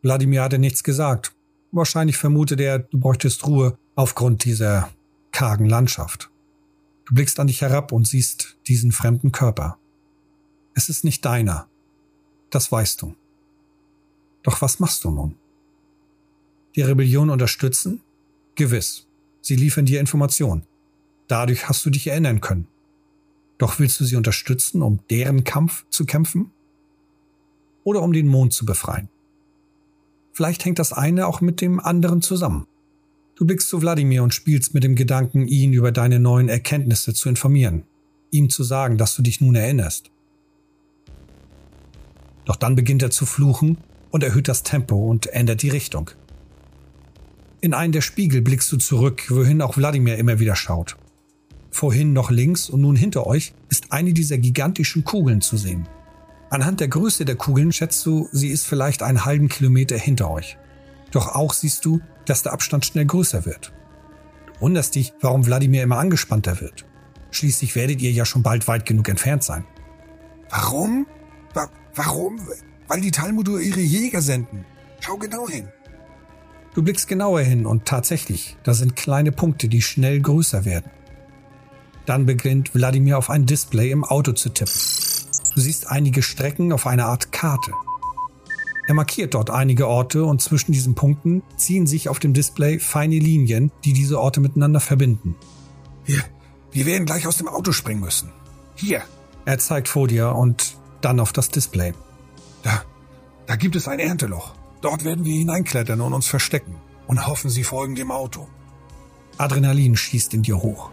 [0.00, 1.36] Wladimir hatte nichts gesagt.
[1.70, 4.88] Wahrscheinlich vermutet er, du bräuchtest Ruhe aufgrund dieser
[5.32, 6.30] kargen Landschaft.
[7.04, 9.78] Du blickst an dich herab und siehst diesen fremden Körper.
[10.72, 11.68] Es ist nicht deiner.
[12.48, 13.14] Das weißt du.
[14.42, 15.36] Doch was machst du nun?
[16.74, 18.00] Die Rebellion unterstützen?
[18.54, 19.06] Gewiss.
[19.40, 20.62] Sie liefern dir Informationen.
[21.28, 22.66] Dadurch hast du dich erinnern können.
[23.58, 26.50] Doch willst du sie unterstützen, um deren Kampf zu kämpfen?
[27.84, 29.08] oder um den Mond zu befreien.
[30.32, 32.66] Vielleicht hängt das eine auch mit dem anderen zusammen.
[33.34, 37.28] Du blickst zu Wladimir und spielst mit dem Gedanken, ihn über deine neuen Erkenntnisse zu
[37.28, 37.84] informieren,
[38.30, 40.10] ihm zu sagen, dass du dich nun erinnerst.
[42.44, 43.78] Doch dann beginnt er zu fluchen
[44.10, 46.10] und erhöht das Tempo und ändert die Richtung.
[47.64, 50.96] In einen der Spiegel blickst du zurück, wohin auch Wladimir immer wieder schaut.
[51.70, 55.88] Vorhin noch links und nun hinter euch ist eine dieser gigantischen Kugeln zu sehen.
[56.50, 60.58] Anhand der Größe der Kugeln schätzt du, sie ist vielleicht einen halben Kilometer hinter euch.
[61.12, 63.72] Doch auch siehst du, dass der Abstand schnell größer wird.
[64.46, 66.84] Du wunderst dich, warum Wladimir immer angespannter wird.
[67.30, 69.64] Schließlich werdet ihr ja schon bald weit genug entfernt sein.
[70.50, 71.06] Warum?
[71.54, 72.40] Wa warum?
[72.88, 74.64] Weil die Talmudur ihre Jäger senden.
[74.98, 75.68] Schau genau hin.
[76.74, 80.90] Du blickst genauer hin und tatsächlich, da sind kleine Punkte, die schnell größer werden.
[82.06, 84.72] Dann beginnt Wladimir auf ein Display im Auto zu tippen.
[85.54, 87.72] Du siehst einige Strecken auf einer Art Karte.
[88.88, 93.18] Er markiert dort einige Orte und zwischen diesen Punkten ziehen sich auf dem Display feine
[93.18, 95.36] Linien, die diese Orte miteinander verbinden.
[96.04, 96.22] Wir,
[96.72, 98.30] wir werden gleich aus dem Auto springen müssen.
[98.74, 99.02] Hier.
[99.44, 101.92] Er zeigt vor dir und dann auf das Display.
[102.62, 102.82] Da,
[103.46, 104.54] da gibt es ein Ernteloch.
[104.82, 106.74] Dort werden wir hineinklettern und uns verstecken
[107.06, 108.48] und hoffen, sie folgen dem Auto.
[109.38, 110.90] Adrenalin schießt in dir hoch.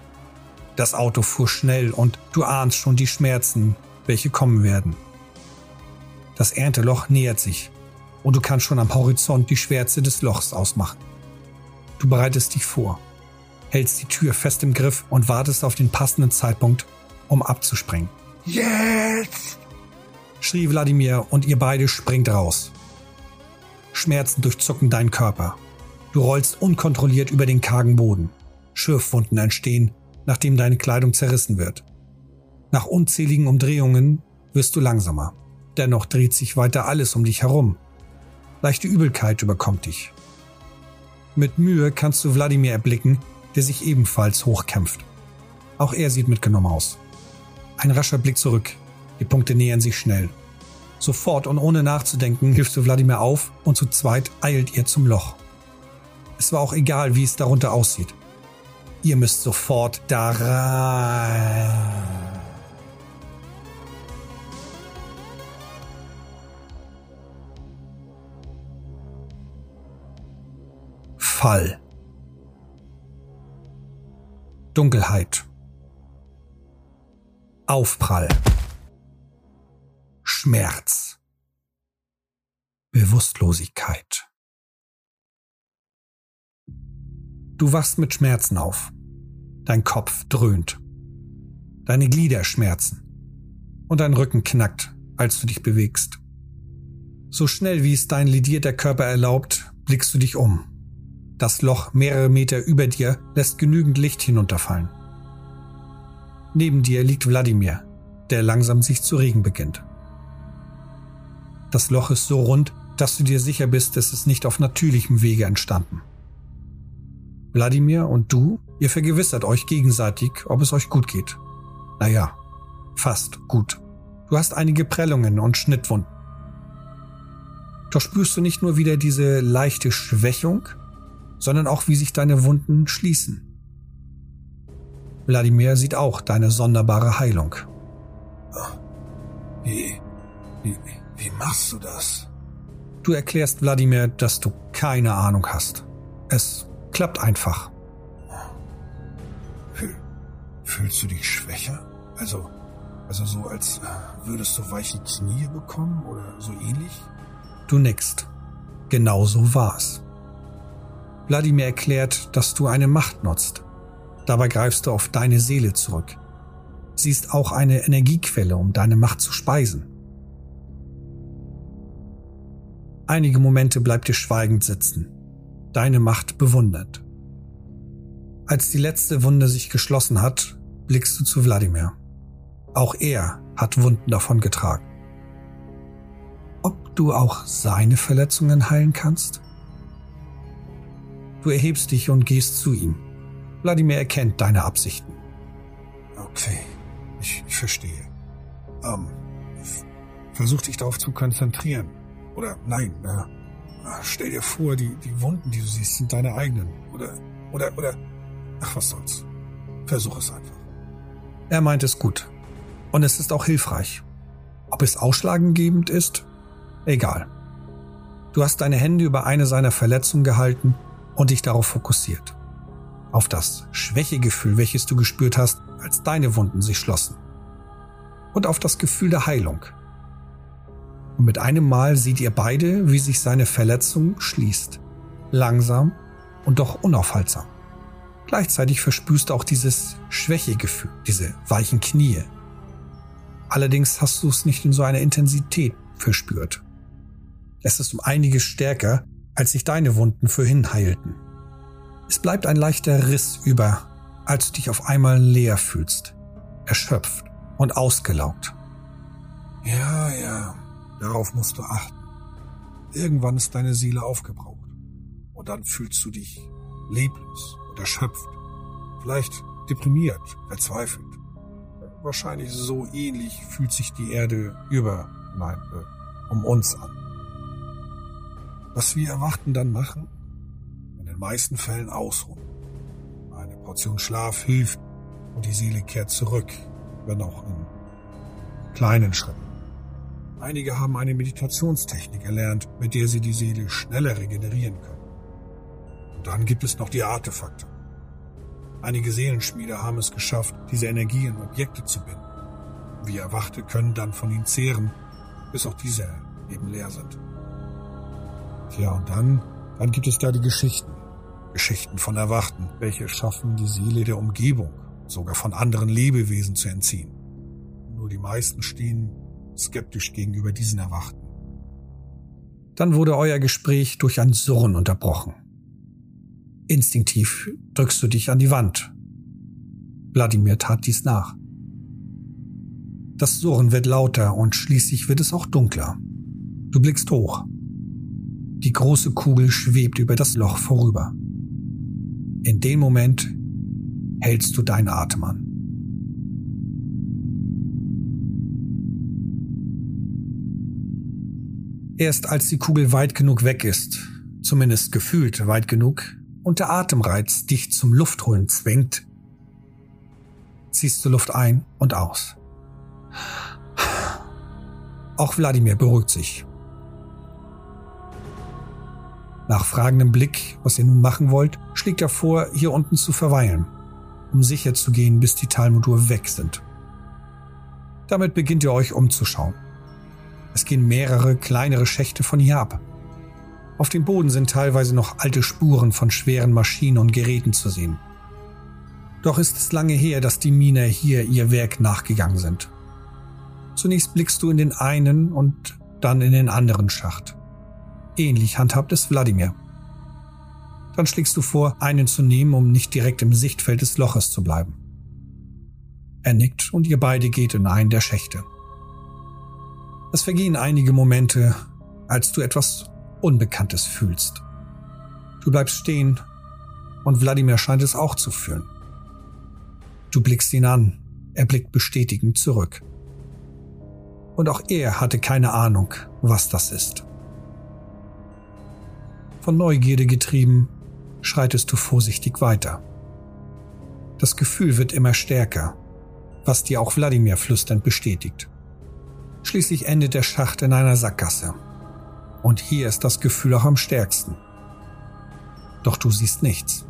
[0.75, 3.75] Das Auto fuhr schnell und du ahnst schon die Schmerzen,
[4.05, 4.95] welche kommen werden.
[6.35, 7.71] Das Ernteloch nähert sich
[8.23, 10.99] und du kannst schon am Horizont die Schwärze des Lochs ausmachen.
[11.97, 12.99] Du bereitest dich vor,
[13.69, 16.85] hältst die Tür fest im Griff und wartest auf den passenden Zeitpunkt,
[17.27, 18.09] um abzuspringen.
[18.45, 19.57] Jetzt!
[20.41, 22.71] schrie Wladimir und ihr beide springt raus.
[23.93, 25.55] Schmerzen durchzucken deinen Körper.
[26.13, 28.29] Du rollst unkontrolliert über den kargen Boden.
[28.73, 29.91] Schürfwunden entstehen,
[30.25, 31.83] nachdem deine Kleidung zerrissen wird.
[32.71, 34.21] Nach unzähligen Umdrehungen
[34.53, 35.33] wirst du langsamer.
[35.77, 37.77] Dennoch dreht sich weiter alles um dich herum.
[38.61, 40.11] Leichte Übelkeit überkommt dich.
[41.35, 43.19] Mit Mühe kannst du Wladimir erblicken,
[43.55, 44.99] der sich ebenfalls hochkämpft.
[45.77, 46.97] Auch er sieht mitgenommen aus.
[47.77, 48.71] Ein rascher Blick zurück.
[49.19, 50.29] Die Punkte nähern sich schnell.
[50.99, 55.35] Sofort und ohne nachzudenken hilfst du Wladimir auf und zu zweit eilt ihr zum Loch.
[56.37, 58.13] Es war auch egal, wie es darunter aussieht.
[59.01, 62.09] Ihr müsst sofort da rein.
[71.17, 71.79] Fall.
[74.73, 75.45] Dunkelheit.
[77.65, 78.27] Aufprall.
[80.31, 81.19] Schmerz.
[82.91, 84.29] Bewusstlosigkeit.
[87.57, 88.91] Du wachst mit Schmerzen auf.
[89.63, 90.79] Dein Kopf dröhnt.
[91.83, 93.01] Deine Glieder schmerzen.
[93.89, 96.19] Und dein Rücken knackt, als du dich bewegst.
[97.31, 100.63] So schnell wie es dein lidierter Körper erlaubt, blickst du dich um.
[101.37, 104.89] Das Loch mehrere Meter über dir lässt genügend Licht hinunterfallen.
[106.53, 107.83] Neben dir liegt Wladimir,
[108.29, 109.83] der langsam sich zu regen beginnt.
[111.71, 115.21] Das Loch ist so rund, dass du dir sicher bist, es ist nicht auf natürlichem
[115.21, 116.01] Wege entstanden.
[117.53, 121.37] Wladimir und du, ihr vergewissert euch gegenseitig, ob es euch gut geht.
[121.99, 122.35] Naja,
[122.95, 123.79] fast gut.
[124.29, 126.11] Du hast einige Prellungen und Schnittwunden.
[127.91, 130.69] Doch spürst du nicht nur wieder diese leichte Schwächung,
[131.39, 133.45] sondern auch wie sich deine Wunden schließen.
[135.25, 137.55] Wladimir sieht auch deine sonderbare Heilung.
[139.63, 139.99] Wie,
[140.63, 140.75] wie,
[141.19, 142.27] wie machst du das?
[143.03, 145.85] Du erklärst Wladimir, dass du keine Ahnung hast.
[146.29, 147.71] Es klappt einfach.
[149.73, 149.95] Fühl,
[150.63, 151.79] fühlst du dich schwächer?
[152.17, 152.49] Also
[153.09, 153.81] Also so, als
[154.25, 156.91] würdest du weiche Knie bekommen oder so ähnlich?
[157.67, 158.27] Du nickst.
[158.89, 160.03] Genau so war's.
[161.27, 163.63] Wladimir erklärt, dass du eine Macht nutzt.
[164.27, 166.17] Dabei greifst du auf deine Seele zurück.
[166.95, 169.87] Sie ist auch eine Energiequelle, um deine Macht zu speisen.
[173.09, 175.07] Einige Momente bleibt ihr schweigend sitzen,
[175.73, 177.03] deine Macht bewundert.
[178.45, 181.93] Als die letzte Wunde sich geschlossen hat, blickst du zu Wladimir.
[182.75, 184.85] Auch er hat Wunden davon getragen.
[186.61, 189.41] Ob du auch seine Verletzungen heilen kannst?
[191.41, 192.95] Du erhebst dich und gehst zu ihm.
[193.63, 195.13] Wladimir erkennt deine Absichten.
[196.15, 196.59] Okay,
[197.21, 198.07] ich, ich verstehe.
[198.83, 199.07] Ähm,
[200.33, 201.98] versuch dich darauf zu konzentrieren.
[202.39, 206.69] Oder nein, äh, stell dir vor, die, die Wunden, die du siehst, sind deine eigenen.
[206.93, 207.13] Oder,
[207.51, 207.93] oder, oder,
[208.61, 209.25] ach, was soll's.
[209.87, 210.55] Versuch es einfach.
[211.49, 212.29] Er meint es gut.
[212.93, 214.03] Und es ist auch hilfreich.
[214.69, 216.23] Ob es ausschlaggebend ist?
[216.85, 217.27] Egal.
[218.31, 220.75] Du hast deine Hände über eine seiner Verletzungen gehalten
[221.15, 222.37] und dich darauf fokussiert.
[223.11, 227.17] Auf das Schwächegefühl, welches du gespürt hast, als deine Wunden sich schlossen.
[228.33, 229.65] Und auf das Gefühl der Heilung.
[231.19, 234.79] Und mit einem Mal seht ihr beide, wie sich seine Verletzung schließt.
[235.31, 235.91] Langsam
[236.45, 237.45] und doch unaufhaltsam.
[238.25, 242.23] Gleichzeitig verspürst du auch dieses Schwächegefühl, diese weichen Knie.
[243.49, 246.63] Allerdings hast du es nicht in so einer Intensität verspürt.
[247.63, 249.03] Es ist um einiges stärker,
[249.35, 251.15] als sich deine Wunden vorhin heilten.
[252.07, 253.89] Es bleibt ein leichter Riss über,
[254.23, 256.15] als du dich auf einmal leer fühlst,
[256.65, 257.25] erschöpft
[257.57, 258.53] und ausgelaugt.
[259.65, 260.55] Ja, ja,
[260.99, 261.97] darauf musst du achten.
[262.93, 264.69] Irgendwann ist deine Seele aufgebraucht
[265.33, 266.41] und dann fühlst du dich
[266.89, 268.27] leblos und erschöpft,
[269.01, 271.05] vielleicht deprimiert, verzweifelt.
[272.01, 276.89] Wahrscheinlich so ähnlich fühlt sich die Erde über, nein, äh, um uns an.
[278.73, 280.07] Was wir Erwachten dann machen?
[280.99, 282.39] In den meisten Fällen ausruhen.
[283.35, 284.79] Eine Portion Schlaf hilft
[285.35, 286.51] und die Seele kehrt zurück,
[287.05, 289.48] wenn auch in kleinen Schritten.
[290.39, 295.01] Einige haben eine Meditationstechnik erlernt, mit der sie die Seele schneller regenerieren können.
[296.17, 297.65] Und dann gibt es noch die Artefakte.
[298.81, 302.23] Einige Seelenschmiede haben es geschafft, diese Energie in Objekte zu binden.
[303.03, 304.91] Wir Erwachte können dann von ihnen zehren,
[305.51, 306.07] bis auch diese
[306.49, 307.19] eben leer sind.
[308.69, 309.41] Tja, und dann,
[309.77, 310.91] dann gibt es da die Geschichten.
[311.51, 314.71] Geschichten von Erwachten, welche schaffen, die Seele der Umgebung,
[315.07, 317.11] sogar von anderen Lebewesen zu entziehen.
[317.95, 319.11] Nur die meisten stehen
[319.59, 321.19] skeptisch gegenüber diesen Erwachten.
[322.75, 325.33] Dann wurde euer Gespräch durch ein Surren unterbrochen.
[326.67, 328.93] Instinktiv drückst du dich an die Wand.
[330.13, 331.35] Wladimir tat dies nach.
[333.15, 335.97] Das Surren wird lauter und schließlich wird es auch dunkler.
[336.69, 337.43] Du blickst hoch.
[337.49, 341.13] Die große Kugel schwebt über das Loch vorüber.
[342.43, 343.27] In dem Moment
[344.21, 345.48] hältst du deinen Atem an.
[351.99, 353.99] Erst als die Kugel weit genug weg ist,
[354.41, 356.01] zumindest gefühlt weit genug,
[356.43, 359.05] und der Atemreiz dich zum Luftholen zwingt,
[360.71, 362.37] ziehst du Luft ein und aus.
[365.17, 366.45] Auch Wladimir beruhigt sich.
[369.49, 373.65] Nach fragendem Blick, was ihr nun machen wollt, schlägt er vor, hier unten zu verweilen,
[374.31, 376.63] um sicher zu gehen, bis die Talmudur weg sind.
[378.07, 379.53] Damit beginnt ihr euch umzuschauen.
[380.59, 382.81] Es gehen mehrere kleinere Schächte von hier ab.
[383.77, 387.97] Auf dem Boden sind teilweise noch alte Spuren von schweren Maschinen und Geräten zu sehen.
[389.23, 392.69] Doch ist es lange her, dass die Miner hier ihr Werk nachgegangen sind.
[393.75, 397.37] Zunächst blickst du in den einen und dann in den anderen Schacht.
[398.17, 399.55] Ähnlich handhabt es Wladimir.
[400.97, 404.43] Dann schlägst du vor, einen zu nehmen, um nicht direkt im Sichtfeld des Loches zu
[404.43, 404.73] bleiben.
[406.21, 408.43] Er nickt und ihr beide geht in einen der Schächte.
[410.11, 411.55] Es vergehen einige Momente,
[412.07, 412.89] als du etwas
[413.21, 414.41] Unbekanntes fühlst.
[415.43, 416.19] Du bleibst stehen
[417.03, 418.63] und Wladimir scheint es auch zu fühlen.
[420.09, 420.99] Du blickst ihn an,
[421.35, 422.81] er blickt bestätigend zurück.
[424.35, 425.93] Und auch er hatte keine Ahnung,
[426.23, 427.05] was das ist.
[429.41, 430.69] Von Neugierde getrieben,
[431.21, 432.81] schreitest du vorsichtig weiter.
[434.17, 435.75] Das Gefühl wird immer stärker,
[436.45, 438.49] was dir auch Wladimir flüsternd bestätigt.
[439.43, 441.53] Schließlich endet der Schacht in einer Sackgasse.
[442.43, 444.35] Und hier ist das Gefühl auch am stärksten.
[445.83, 446.85] Doch du siehst nichts.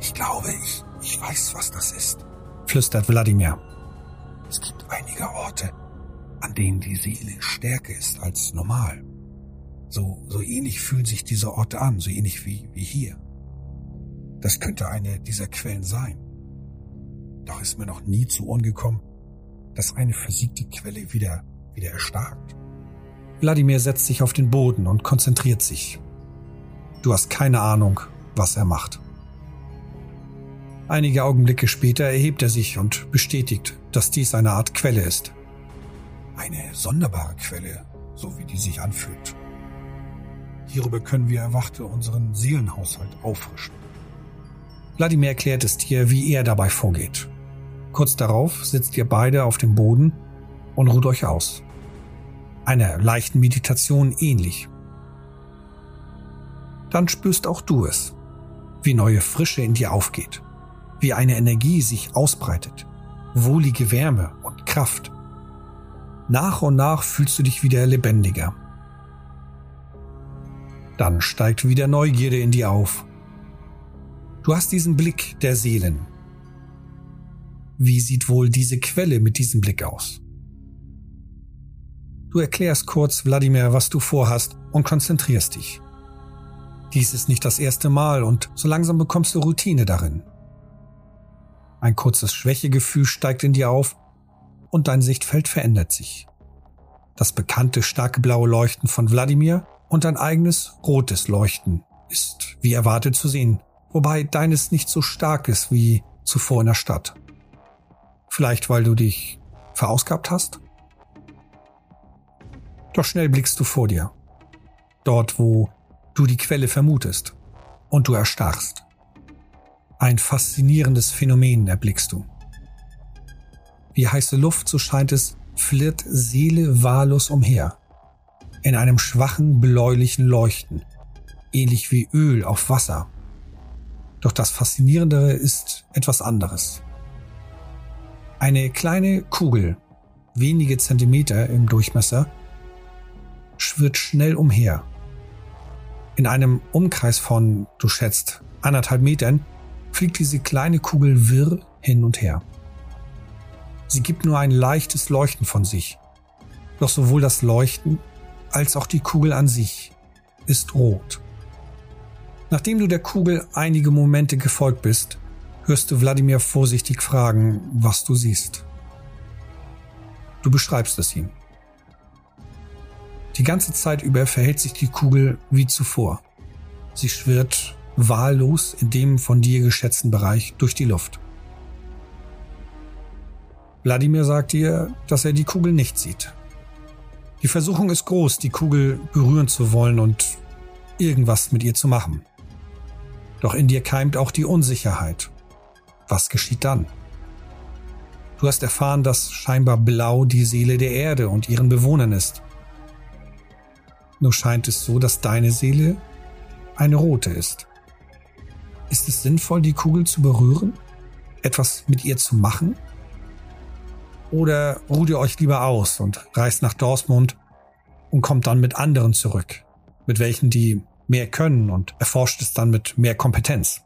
[0.00, 2.26] Ich glaube, ich, ich weiß, was das ist,
[2.66, 3.58] flüstert Wladimir.
[4.48, 5.70] Es gibt einige Orte,
[6.40, 9.04] an denen die Seele stärker ist als normal.
[9.88, 13.16] So, so ähnlich fühlen sich diese Orte an, so ähnlich wie, wie hier.
[14.40, 16.18] Das könnte eine dieser Quellen sein.
[17.44, 19.00] Doch ist mir noch nie zu Ohren gekommen,
[19.74, 21.42] dass eine versiegte Quelle wieder,
[21.74, 22.54] wieder erstarkt.
[23.40, 25.98] Wladimir setzt sich auf den Boden und konzentriert sich.
[27.02, 28.00] Du hast keine Ahnung,
[28.36, 29.00] was er macht.
[30.88, 35.32] Einige Augenblicke später erhebt er sich und bestätigt, dass dies eine Art Quelle ist.
[36.36, 39.34] Eine sonderbare Quelle, so wie die sich anfühlt.
[40.66, 43.74] Hierüber können wir Erwachte unseren Seelenhaushalt auffrischen.
[44.96, 47.28] Wladimir erklärt es dir, wie er dabei vorgeht.
[47.92, 50.12] Kurz darauf sitzt ihr beide auf dem Boden
[50.74, 51.62] und ruht euch aus.
[52.64, 54.68] Einer leichten Meditation ähnlich.
[56.90, 58.14] Dann spürst auch du es,
[58.82, 60.42] wie neue Frische in dir aufgeht,
[61.00, 62.86] wie eine Energie sich ausbreitet,
[63.34, 65.10] wohlige Wärme und Kraft.
[66.28, 68.54] Nach und nach fühlst du dich wieder lebendiger.
[70.96, 73.04] Dann steigt wieder Neugierde in dir auf.
[74.42, 76.06] Du hast diesen Blick der Seelen,
[77.84, 80.20] wie sieht wohl diese Quelle mit diesem Blick aus?
[82.30, 85.80] Du erklärst kurz Wladimir, was du vorhast und konzentrierst dich.
[86.94, 90.22] Dies ist nicht das erste Mal und so langsam bekommst du Routine darin.
[91.80, 93.96] Ein kurzes Schwächegefühl steigt in dir auf
[94.70, 96.28] und dein Sichtfeld verändert sich.
[97.16, 103.16] Das bekannte starke blaue Leuchten von Wladimir und dein eigenes rotes Leuchten ist wie erwartet
[103.16, 103.60] zu sehen,
[103.90, 107.14] wobei deines nicht so stark ist wie zuvor in der Stadt.
[108.34, 109.38] Vielleicht weil du dich
[109.74, 110.58] verausgabt hast?
[112.94, 114.10] Doch schnell blickst du vor dir.
[115.04, 115.68] Dort, wo
[116.14, 117.34] du die Quelle vermutest.
[117.90, 118.84] Und du erstarrst.
[119.98, 122.24] Ein faszinierendes Phänomen erblickst du.
[123.92, 127.76] Wie heiße Luft, so scheint es, flirrt Seele wahllos umher.
[128.62, 130.86] In einem schwachen, bläulichen Leuchten.
[131.52, 133.10] Ähnlich wie Öl auf Wasser.
[134.22, 136.82] Doch das Faszinierendere ist etwas anderes.
[138.42, 139.76] Eine kleine Kugel,
[140.34, 142.26] wenige Zentimeter im Durchmesser,
[143.56, 144.82] schwirrt schnell umher.
[146.16, 149.46] In einem Umkreis von, du schätzt, anderthalb Metern
[149.92, 152.42] fliegt diese kleine Kugel wirr hin und her.
[153.86, 155.96] Sie gibt nur ein leichtes Leuchten von sich.
[156.80, 158.00] Doch sowohl das Leuchten
[158.50, 159.92] als auch die Kugel an sich
[160.46, 161.20] ist rot.
[162.50, 165.20] Nachdem du der Kugel einige Momente gefolgt bist,
[165.64, 168.64] hörst du Wladimir vorsichtig fragen, was du siehst.
[170.42, 171.30] Du beschreibst es ihm.
[173.36, 176.20] Die ganze Zeit über verhält sich die Kugel wie zuvor.
[176.94, 181.20] Sie schwirrt wahllos in dem von dir geschätzten Bereich durch die Luft.
[183.84, 186.32] Wladimir sagt dir, dass er die Kugel nicht sieht.
[187.42, 190.38] Die Versuchung ist groß, die Kugel berühren zu wollen und
[190.98, 192.24] irgendwas mit ihr zu machen.
[193.40, 195.30] Doch in dir keimt auch die Unsicherheit.
[196.12, 196.84] Was geschieht dann?
[198.38, 202.42] Du hast erfahren, dass scheinbar Blau die Seele der Erde und ihren Bewohnern ist.
[204.20, 205.96] Nur scheint es so, dass deine Seele
[206.76, 207.66] eine rote ist.
[208.90, 210.74] Ist es sinnvoll, die Kugel zu berühren?
[211.40, 212.76] Etwas mit ihr zu machen?
[214.30, 217.38] Oder ruht ihr euch lieber aus und reist nach Dortmund
[218.10, 219.64] und kommt dann mit anderen zurück,
[220.06, 223.80] mit welchen die mehr können und erforscht es dann mit mehr Kompetenz?